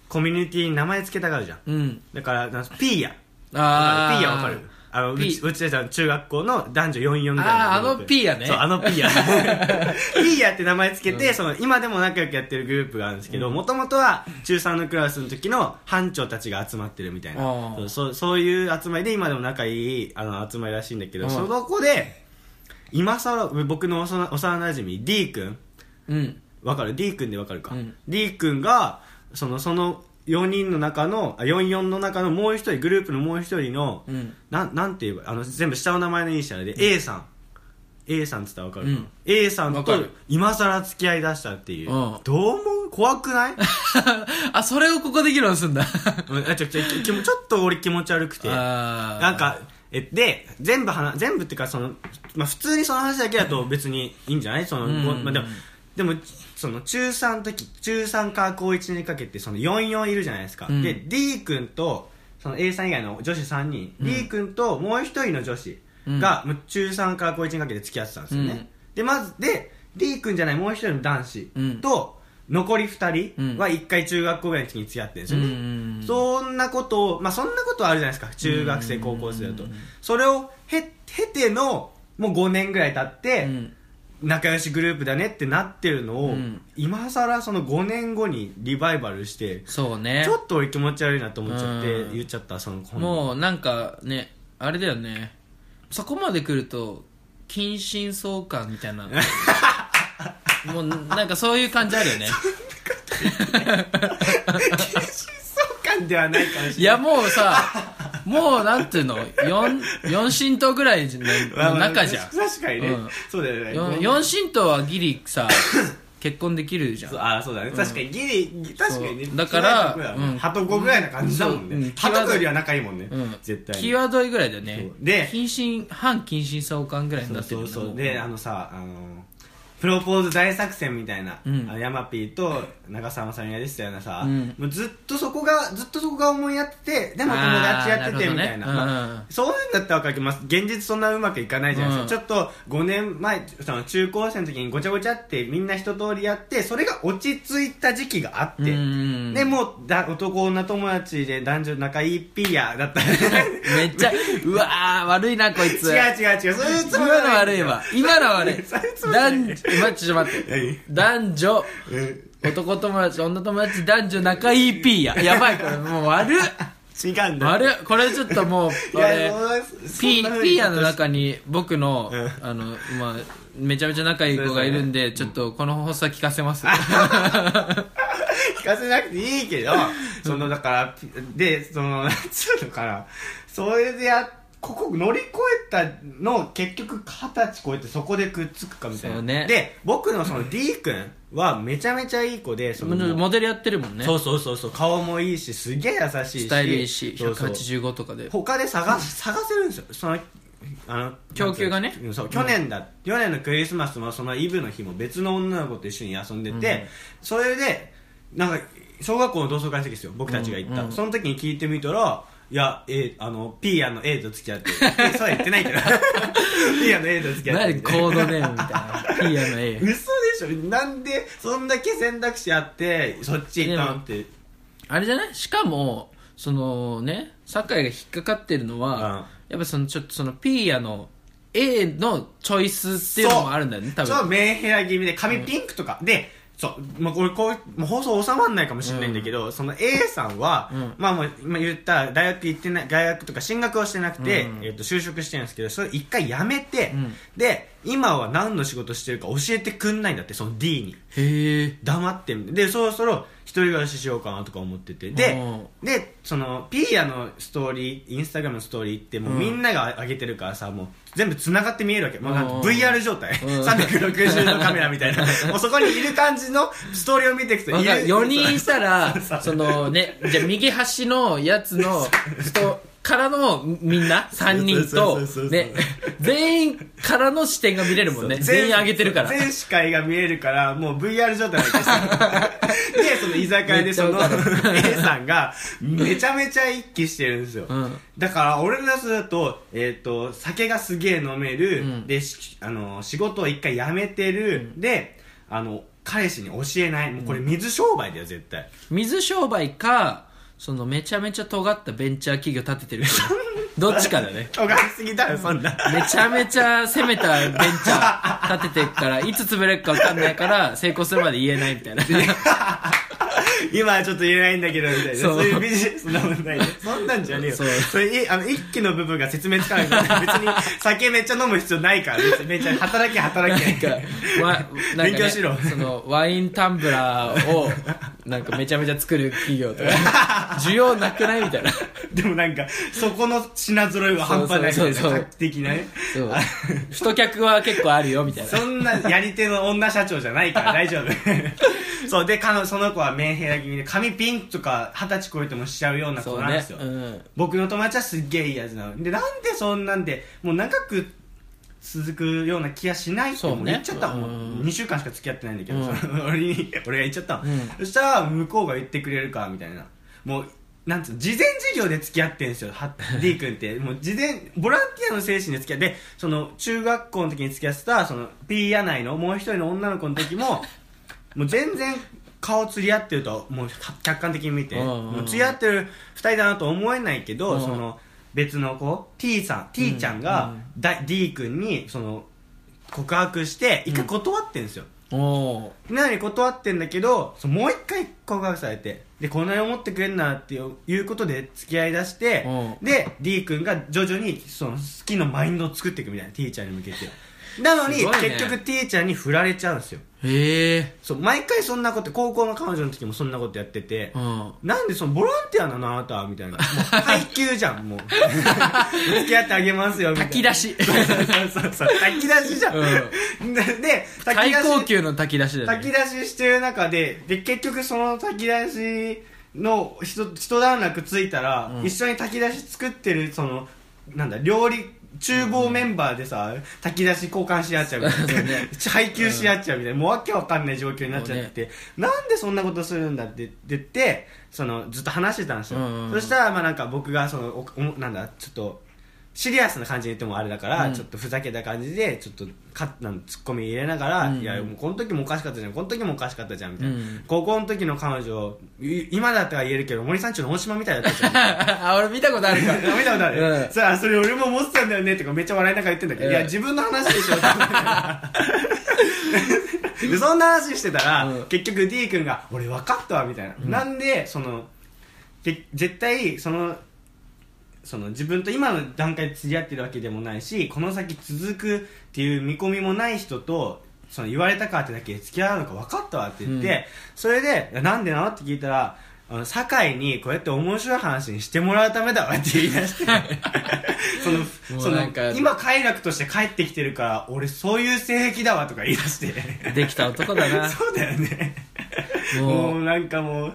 [0.09, 1.59] コミュニティに名前つけたがるじゃん。
[1.67, 2.03] うん。
[2.15, 3.17] だからなんかピーヤ。
[3.53, 4.19] あー。
[4.21, 4.61] ピーヤわかる。
[4.93, 8.47] あのうピちうちでさ中学校の男女44ぐらいのあーあのピーヤね。
[8.47, 9.09] そうあのピーヤ。
[10.15, 17.43] ピーヤって名前つけて、その今でも仲良くやってるグループがあるんですけどもともとは中3のクラスの時の班長たちが集まってるみたいな。
[17.89, 21.31] そうそういう集まりで今でも仲いいあの集まりらしいんだけど、うん。
[21.31, 22.23] その子で
[22.93, 25.59] 今さら僕の幼幼馴染 D 君。
[26.09, 27.95] うんわかる？D 君でわかるか、うん。
[28.09, 29.01] D 君が
[29.35, 34.35] そのその4人の中のあ44の中のもう一人グループのもう一人の、うん。
[34.51, 37.27] なんなんて言えばあの全部下の名前のイニシャルで A さん。
[38.07, 39.07] A さんっつったらわかる、うん。
[39.25, 42.19] A さんと今さら付き合いだしたっていう、うん。
[42.23, 42.91] どう思う？
[42.91, 43.55] 怖くない？
[44.53, 45.87] あそれをここで議論すんだ。
[46.29, 46.51] うん。
[46.51, 48.49] あちょちょちょちょっと俺気持ち悪くて。
[48.49, 49.59] なんか
[49.91, 51.93] えで全部話全部っていうかその、
[52.35, 54.67] まあ、普通にその話だけだと別にいいんじゃない？
[54.67, 55.05] その、うん。
[55.05, 55.47] ごまあ、でも
[55.97, 56.15] でも
[56.57, 60.83] その中3の時中3から高1にかけてその44いるじゃないですか、うん。
[60.83, 64.07] で D 君とその A さん以外の女子3人、うん。
[64.07, 68.69] D 君ともう一人の女子が、中3から高1にかけて付き合ってたんですよね、うん。
[68.95, 71.81] でまずで D 君じゃないもう一人の男子うん。
[71.81, 73.55] と、残り2うん。
[73.55, 79.01] 人は1回中学校ぐらいの時に付き合ってるんですよね、うんそんなことを、まあ、そんなことはあるじゃないですか中学生うん。
[79.01, 79.65] 高校生だと。
[80.03, 83.77] それをへ経てのもう5年ぐらい経って、うん
[84.25, 86.61] 仲良しグループだねってなってるのを、うん。
[86.77, 90.23] 今さらその5年後にリバイバルしてそうね。
[90.25, 92.13] ちょっと俺気持ち悪いなと思っちゃってうん。
[92.15, 95.35] 言っちゃったその本もうなんかねあれだよね。
[95.91, 97.05] そこまで来ると
[97.49, 99.09] 近親相関みたいな。
[100.73, 102.27] もうなんかそういう感じあるよね。
[102.27, 102.55] そう
[105.85, 106.75] 感 ではないかもしれない。
[106.79, 107.55] いやもうさ
[108.25, 109.19] もうなんていうの？
[109.47, 112.29] 四四神道ぐらいの中じゃん。
[112.31, 113.09] 確かにね、うん。
[113.31, 113.75] そうだよね。
[113.75, 114.41] 四四。
[114.43, 115.49] 神道はギリさ
[116.21, 117.13] 結婚できるじゃん。
[117.13, 119.27] そうあそうだね、確かにギリ確かにね。
[119.27, 119.37] そう。
[119.37, 120.39] だからうん。
[120.39, 123.37] ハトコぐらいな感じだもんね、ハトコよりは仲いいもんね、うん。
[123.43, 123.89] 絶対に。
[123.89, 124.79] 際どいぐらいだよね。
[124.81, 125.05] そう。
[125.05, 127.97] で近親反近親相関ぐらいにそうなってるそうんだそう。
[127.97, 128.87] であのさあの
[129.85, 131.69] プロポーズ大作戦みたいな、うん。
[131.69, 134.55] あのヤマピーと長澤まさみが出てたようなさ、うん。
[134.57, 138.67] もうずっとそこがずっとそこが思いやっててでも友達やっててみたいな。
[138.67, 138.87] あーなるほどね。
[138.87, 153.03] まあうんそういうんだったら分かるけど、まあ、現実そんなうまくいかないじゃないですか、ちょっと5年前その中高生の時にごちゃごちゃってみんな一通りやってそれが落ち着いた時期があって、うんでもうだ男女友達で男女仲いいピーヤだった。
[153.77, 154.13] めっちゃ
[154.47, 155.91] うわー悪いなこいつ。
[155.91, 156.55] 違う違う違う。
[156.55, 157.83] そういうつもり今の悪いわ。
[157.93, 158.55] 今の悪い。
[159.13, 160.81] 男女待ってちょっと待って。
[160.89, 160.95] 何？
[160.95, 161.65] 男女。
[161.91, 165.23] うん男友達女友達男女仲いいピーや。
[165.23, 165.41] や。
[165.41, 165.77] ばいこれ。
[165.79, 166.37] もう悪っ。
[167.03, 167.49] 違うんだ。
[167.49, 167.85] 悪っ。
[167.85, 169.33] これちょっともういあれ
[170.01, 172.31] ピーヤの中に僕のうん。
[172.43, 173.15] あのまあ
[173.57, 176.67] めちゃめちゃ仲いい子がいるんでちょっとこの放送は聞かせます。
[176.69, 179.73] 聞かせなくていいけど、
[180.25, 180.95] そのだから
[181.37, 183.07] でそのなんつうのかな。
[183.47, 184.29] それでや
[184.65, 185.29] ここ乗り越
[185.69, 185.85] えた
[186.19, 189.47] の結局二十歳超えてそこでくっつくかみたいな、ね。
[189.47, 194.07] で僕のその D 君はめちゃめちゃいい子でそのモデルやってるもんね。
[194.07, 196.47] そうそうそうそう顔もいいしすげえ優しいし。
[196.47, 197.49] スタイルいいしそうそう。
[197.51, 198.31] 185とかで。
[198.31, 199.85] 他で探す探せるんですよ。
[199.91, 200.19] その
[200.87, 201.95] あの供給がね。
[202.03, 206.89] うんそう去年だ、去年のクリスマスもそのイブの日も別の女の子と一緒に遊んでて、うん。
[207.21, 207.93] それで
[208.33, 208.65] なんか
[209.03, 210.13] 小学校の同窓会の時ですよ。
[210.17, 210.87] 僕たちが行った、うん。
[210.87, 210.93] うん。
[210.93, 215.79] その時に聞いてみたらいや、A、あのピーヤの A と付き合ってえそうは言ってないけど。
[216.79, 219.17] ピーヤの A と付き合って何コードネームみたいな。
[219.19, 219.99] ピーヤの A 嘘で
[220.39, 220.69] しょ。
[220.69, 224.27] なんでそんだけ選択肢あってそっち行ったのって。
[224.87, 225.35] あれじゃない？
[225.35, 231.09] しかもそのね酒井が引っかかってるのは、やっぱそのちょっとそのピーヤの
[231.53, 234.17] A のチョイスっていうのもあるんだよね多分。
[234.17, 235.15] そうメンヘラ気味で。
[235.15, 236.31] 髪ピンクとか、で
[236.65, 240.95] そう、まあ、これこうもう放送収まんないかもしれないんだけど、その A さんは、うん。
[240.97, 244.65] まあもう今言った大学行ってない大学とか進学をしてなくて、うん。
[244.65, 247.13] えっと就職してるんですけどそれ一回辞めて、うん。
[247.37, 250.97] で今は何の仕事してるか教えてくんないんだってその D に。
[251.17, 251.79] へえ。
[251.83, 255.11] 黙ってんでそろそろ一人暮らししようかなとか思ってて。
[255.11, 255.39] で
[255.83, 262.19] でそのピーヤのストーリーインスタグラムのストーリーってもうみんなが上げてるからさもう全部繋がって見えるわけ。
[262.19, 263.39] もうなんかうん VR 状態。
[263.43, 263.49] うん。
[263.63, 265.25] 360度カメラみたいな。
[265.51, 267.91] もうそこにいる感じのストーリーを見ていくといる。
[267.91, 272.07] 4人いたら そのねじゃあ右端のやつの
[272.45, 275.51] 人からのみんな3人そうとそうそうそう。
[275.51, 275.75] ね。
[276.21, 278.37] 全員からの視点が見れるもんね。
[278.37, 279.29] 全員上げてるから。
[279.29, 281.91] 全視界が見えるからもう VR 状態なんです
[282.97, 284.19] よでその居酒屋でその
[284.75, 287.99] A さんがめちゃめちゃ一気してるんですよ、うん。
[288.17, 292.07] だから俺らすると,、えー、と酒がすげえ飲める、うん。
[292.07, 297.13] でしあの仕事を一回辞めてる、であの彼氏に教えない。
[297.13, 298.71] もうこれ水商売だよ絶対。
[298.91, 300.33] 水商売か
[300.65, 303.21] そのめちゃめちゃ尖ったベンチャー企業立ててる人。
[303.77, 304.49] どっちかだね。
[304.51, 305.77] 尖りすぎだよそんな。
[305.93, 312.03] めちゃめちゃ攻めたベンチャー立ててるからいつ潰れるか分かんないから成功するまで言えないみたいな
[313.75, 315.15] 今はちょっと言えないんだけどみたいな。
[315.15, 316.65] そそうういうビジネスの問題で。
[316.81, 317.57] そんなんじゃねえよ。
[317.57, 317.69] そう。
[317.69, 319.87] それいあの一気の部分が説明つかない。
[319.87, 320.49] から別に
[320.81, 322.19] 酒めっちゃ飲む必要ないから。
[322.19, 323.89] 別にめっちゃ働け働け。
[323.89, 325.57] なんか、わなんかね、勉強しろ。
[325.57, 327.69] そのワインタンブラーを
[328.25, 329.91] なんかめちゃめちゃ作る企業とか。
[330.61, 331.43] 需要なくない？
[331.43, 331.71] みたいな
[332.17, 335.11] でもなんかそこの品揃えは半端ないみたいなそうそう。
[335.11, 335.89] そう画期的なね。
[336.15, 336.33] そう。
[336.91, 338.51] 太客は結構あるよみたいな。
[338.51, 341.11] そんなやり手の女社長じゃないから 大丈夫。
[342.09, 347.21] そうで彼女その子はメンヘラ気味で髪ピンとか二十歳超えてもしちゃうようなそうね子なんですよ、うん。
[347.37, 349.03] 僕の友達はすっげえいいやつなの。
[349.03, 351.07] でなんでそんなんでもう長く
[351.81, 353.57] 続くような気がしないってそうね。
[353.57, 354.61] もう言っちゃったもん、うん。
[354.63, 355.97] 2週間しか付き合ってないんだけど、うん。
[355.97, 357.71] その俺に俺が言っちゃったの、うん。
[357.79, 359.85] そしたら向こうが言ってくれるかみたいな。
[360.25, 360.51] もう
[360.87, 363.79] なんつうの事前授業で付き合ってんですよは D 君って。
[363.79, 370.63] もう事前ボランティアの精神で付き合ってその中学校の時に付き合ってたその P や内のもう一人の女の子の時も
[371.35, 371.95] もう全然
[372.41, 373.69] 顔釣り合ってるともう
[374.03, 377.61] 客観的に見て、もう釣り合ってる二人だなと思えないけど、うん。
[377.61, 377.99] その
[378.35, 382.25] 別の子 T さん T ちゃんが、だ D 君にその
[382.91, 384.85] 告白して一回断ってんですよ、
[385.89, 392.45] なのに断ってんだけどそのもう一回告白されてでこんなに思ってくれるなっていうことで付き合いだして
[392.83, 396.99] うで D 君が徐々にその好きのマインドを作っていくみたいな T ちゃんに向けて
[397.61, 400.01] なのに、結局 T ちゃんに振られちゃうんですよ。
[400.25, 400.97] へえ。
[401.03, 404.53] そう毎回そんなこと高校の彼女の時もそんなことやってて、うん。
[404.63, 406.53] なんでそのボランティアなのあなたはみたいな。
[406.53, 407.99] もう配給じゃんもう。
[409.21, 410.31] 付き合ってあげますよみたいな。
[410.31, 410.77] 炊き出し。
[410.81, 411.89] そうそうそう。
[412.01, 412.75] 炊き出しじゃん、
[413.55, 419.23] でで炊き出最し高級の炊き出しだ炊きね出ししてる中でで結局その炊き出し
[419.55, 421.87] の人一段落ついたら、うん。
[421.87, 423.69] 一緒に炊き出し作ってるその
[424.15, 424.91] なんだ料理
[425.25, 428.69] 厨房メンバーでさ、炊き出し交換し合っちゃうみたいな、ね。
[428.91, 431.65] 配給し合っちゃうみたいな、もうわけわかんない状況になっちゃって。
[431.67, 435.79] て、なんでそんなことするんだって言ってそのずっと話してたんですよ、
[436.13, 438.83] そしたらまあなんか僕がそのおおなんだちょっと
[439.35, 440.95] シリアスな感じで言ってもあれだから、うん。
[440.95, 444.41] ちょっとふざけた感じでちょっとかなんツッコミ入れながら、うん。
[444.41, 447.25] いやもうこの時もおかしかったじゃんこの時もおかしかったじゃんみたいな、うん。
[447.27, 451.33] 高校の時の彼女い今だったら言えるけど森さんちの大島みたいだったじゃん。
[451.85, 452.75] あ俺見たことあるか。
[452.97, 453.73] 見たことある、うん。
[453.73, 456.33] さあそれ俺も思ってたんだよねとかめっちゃ笑いながら言ってんだけど、うん。
[456.33, 457.35] いや自分の話でしょ。
[460.11, 461.45] でそんな話してたら、うん。
[461.47, 463.71] 結局 D 君が「俺分かったわ」みたいな、うん。
[463.71, 464.69] なんでその
[465.43, 466.77] け絶対その
[467.85, 471.81] その自分と今の段階で釣り合ってるわけでもないしこの先続くっ
[472.13, 476.83] ていう見込みもない人とその言われたからってだけで付き合うのか分かったわって言って、うん。
[477.15, 478.97] それで「なんでなの?」って聞いたら
[479.31, 483.07] あの酒井にこうやって面白い話にしてもらうためだわって言い出して
[484.23, 484.31] そ
[484.75, 489.73] のその今快楽として帰ってきてるから俺そういう性癖だわとか言い出して。
[489.73, 490.69] できた男だな。
[490.71, 491.57] そうだよね。
[492.41, 493.55] もうなんかもう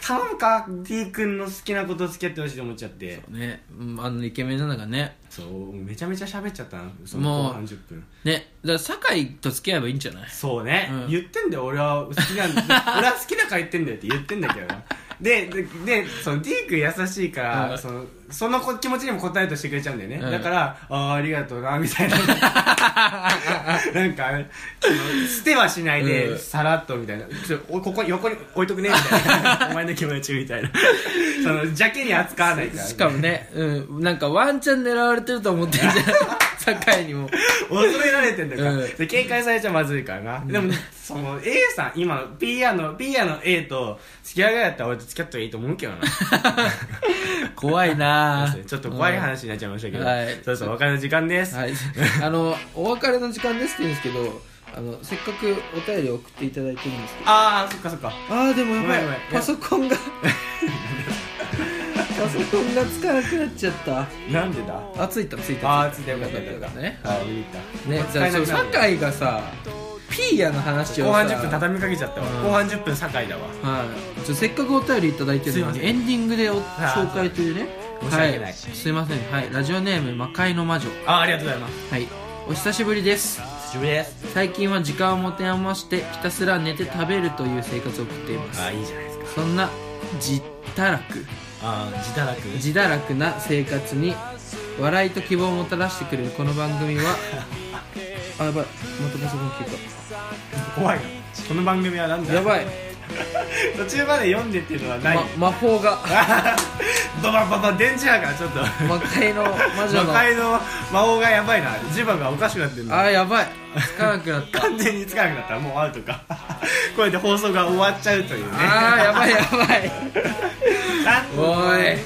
[0.00, 3.22] 頼むか D 君の好きなこと付き合ってほしいと思っちゃって。
[3.28, 3.62] ね。
[3.78, 5.16] うんあのイケメンなんだからね。
[5.28, 8.04] そうめちゃめちゃ喋っちゃったなそもうの後半10分。
[8.24, 12.62] ねだから酒井と付き合えばいいんじゃないそうね、うん言ってんだよ俺は好きなんだ
[12.98, 14.82] 俺は好きだから言ってんだよって言ってんだけどな
[15.20, 22.16] でででその D 君優しいから、うんそのその子気持ちにも応えるとしてくれちゃうんだよね、うんだからああありがとうなみたいな。
[23.94, 24.30] なんか
[24.80, 26.38] その捨てはしないで、うん。
[26.38, 27.24] さらっとみたいな。
[27.46, 29.68] ちょおここ横に置いとくねみたいな。
[29.70, 30.70] お前の気持ちみたいな。
[31.42, 35.94] その邪気に扱わないからしかもね、うん、なんかワンチャン狙われてると思ってるじゃん
[36.74, 37.28] 酒井にも。
[37.68, 38.96] 恐れられてんだから、うん。
[38.96, 46.00] で警戒されちゃまずいからな、でもその A さん今の PR の PR の A と付き合いがやったら俺と付き合った方がいいと思うけどな。
[47.54, 50.40] 怖いなちょっと怖い話になっちゃいましたけど、はい。
[50.44, 51.72] そろそろお別れの時間です、はい、
[52.22, 54.42] あのお別れの時間ですって言うんですけど
[54.76, 57.30] あのせっかくお便り送っていただいてるんですけど。
[57.30, 58.12] ああそっかそっか。
[58.28, 59.00] ああでもやばい。
[59.32, 59.96] パソコンが
[62.26, 64.06] パソコンがつかなくなっちゃった。
[64.32, 64.80] なんでだ？
[64.98, 65.82] あついたついた。
[65.82, 66.12] あーついた。
[66.12, 67.18] よかったよかったねはい
[67.84, 69.40] たねじゃあ酒井がさ
[70.10, 72.44] ピーヤの話をさ後半10分畳みかけちゃったわ、うん。
[72.44, 73.42] 後半10分酒井だわ。
[73.62, 73.84] は
[74.22, 75.82] い、ちょせっかくお便りいただいてるのすいません。
[75.82, 77.68] にエンディングでお紹介というね。
[78.02, 78.38] 申し訳ない。
[78.40, 80.88] はい、すいません、はい、ラジオネーム魔界の魔女。
[81.06, 81.92] あありがとうございます。
[81.92, 82.08] はい。
[82.48, 83.40] お久しぶりです。
[83.40, 84.32] 久しぶりです。
[84.32, 88.60] 最近は時間を持て余してひたすら寝て食べるという生活を送っています。
[88.62, 89.26] ああいいじゃないですか。
[89.26, 89.70] そんな
[90.14, 90.42] 自
[90.76, 91.26] 堕落
[91.62, 92.48] ああ自堕落。
[92.56, 94.14] 自堕落な生活に
[94.80, 97.16] 笑いと希望をもたらしてくれるこの番組は
[98.38, 98.64] あやばい。
[98.64, 99.70] またパソコン消え
[100.78, 101.02] 怖いな
[101.48, 102.28] この番組は何だ？
[102.28, 102.66] たやばい、
[103.76, 105.98] 途中まで読んでっていうのはない、ま、魔法が。
[107.22, 108.60] ババババ電池だからちょっと。
[108.84, 110.60] 魔界の魔女魔の界の
[110.92, 111.70] 魔法がやばいな。
[111.92, 113.48] 磁場がおかしくなってるあーやばい。
[113.80, 114.60] つかなくなった。
[114.60, 115.54] 完全につかなくなった。
[115.54, 116.20] らもうアウトか。
[116.94, 118.50] これで放送が終わっちゃうというね。
[118.60, 119.90] あーやばいやばい
[121.36, 121.96] おい。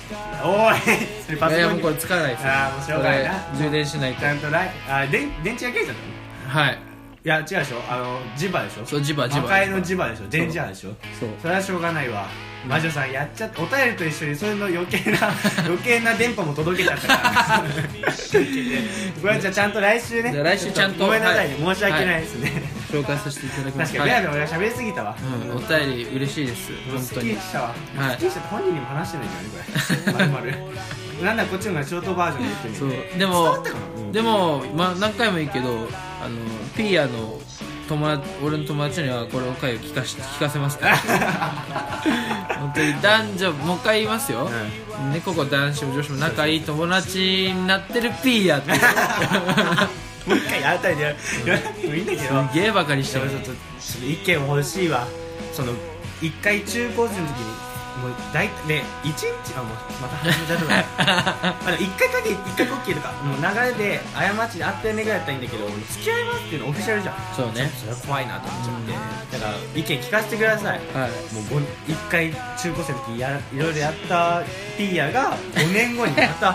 [0.43, 0.81] おい。
[1.27, 3.33] それパいやいやもうこれつかないですあーもうしょうがないな。
[3.57, 4.21] 充電しないと。
[4.21, 5.97] ちゃんとライあ電電池が切れちゃっ
[6.49, 6.79] たのはい。
[7.23, 7.83] いや違うでしょ。
[7.89, 8.87] あの磁場でしょ。
[8.87, 10.29] そう磁場磁場魔界の磁場でしょ。
[10.29, 10.91] 電磁波でしょ。
[11.19, 11.29] そう。
[11.43, 12.27] それはしょうがないわ。
[12.67, 15.31] 魔女さんやっちゃったお便りと一緒にそれの余計な
[15.65, 17.65] 余計な電波も届けちゃったから
[19.23, 20.43] これじゃあちゃんと来週ね。
[20.43, 21.75] 来週ちゃんとごめんなさいね、はい。
[21.77, 23.93] 申し訳ないですね、紹介させていただきます。
[23.93, 26.73] 確かにベラベラ喋りすぎたわ、うん、お便り嬉しいです。
[26.91, 27.31] 本す当に。
[27.31, 28.11] っきりしたわ、はい。
[28.11, 30.27] すっきりしたって本人にも話してないんだよねこれ。
[30.29, 30.59] まるま
[31.21, 31.25] る。
[31.25, 32.81] なんだこっちの方がショートバージョンで言ってみる。
[32.81, 32.91] そう。
[32.91, 34.03] で伝わもったかな？
[34.03, 34.13] うん。
[34.13, 35.69] でも、まあ、何回もいいけど
[36.23, 36.37] あの
[36.77, 37.41] ピーヤの
[37.89, 40.97] 友達俺の友達にはこれを回を聞かし聞かせますから。
[42.61, 48.79] 本当に男女もう一回言いますよ、ね、ここ男子も女子も仲いい友達になってるピーヤっていう
[50.27, 51.15] もう一回やったりでや
[51.47, 52.49] らなくてもいいんだけど。
[52.49, 53.57] すげえバカにしてるちょっとちょっ
[54.01, 55.07] と意見欲しいわ。
[55.53, 55.73] その
[56.23, 67.15] 一回中高生の時にもう大体ね一日あもうまた始めちゃった あの一回かけ一回こっきりとかもう流れで過ちであったよねぐらいやったらいいんだけど付き合いますっていうのオフィシャルじゃん。
[67.37, 67.71] そうね。
[67.79, 70.81] それは怖いなと思っちゃってだから意見聞かせてください。
[70.95, 71.11] はい。
[71.35, 74.43] もうご一回中高生の時やいろいろやった
[74.79, 76.55] ピーヤが5年後にまたう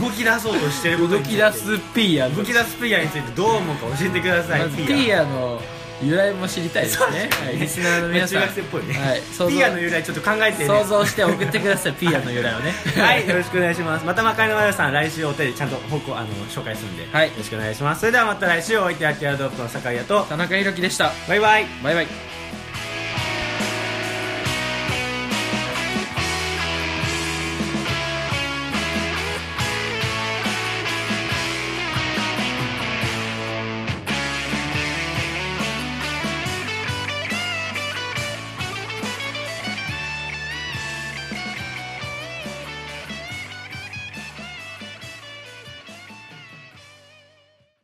[0.00, 5.60] 動き出そうとしてること動き出すピーヤ動き出すピーヤについてどう思うか教えてくださいピーヤの
[6.02, 8.40] 由来も知りたいですね、はい、リスナーの皆さん。
[8.40, 10.66] 中学生っぽいね、はい、想ピーヤの由来ちょっと考えてね。
[10.66, 12.72] 想像して送ってくださいピーヤの由来をね。
[13.00, 14.04] はいよろしくお願いします。
[14.04, 17.28] また魔界のマヨさん来週お便りちゃんと報告あの紹介するんで、はい。
[17.28, 18.00] よろしくお願いします。
[18.00, 21.12] それではまた来週お相手はティアドロップの酒井屋と田中裕樹でした。
[21.28, 21.66] バイバイ。
[21.82, 22.25] バイバイ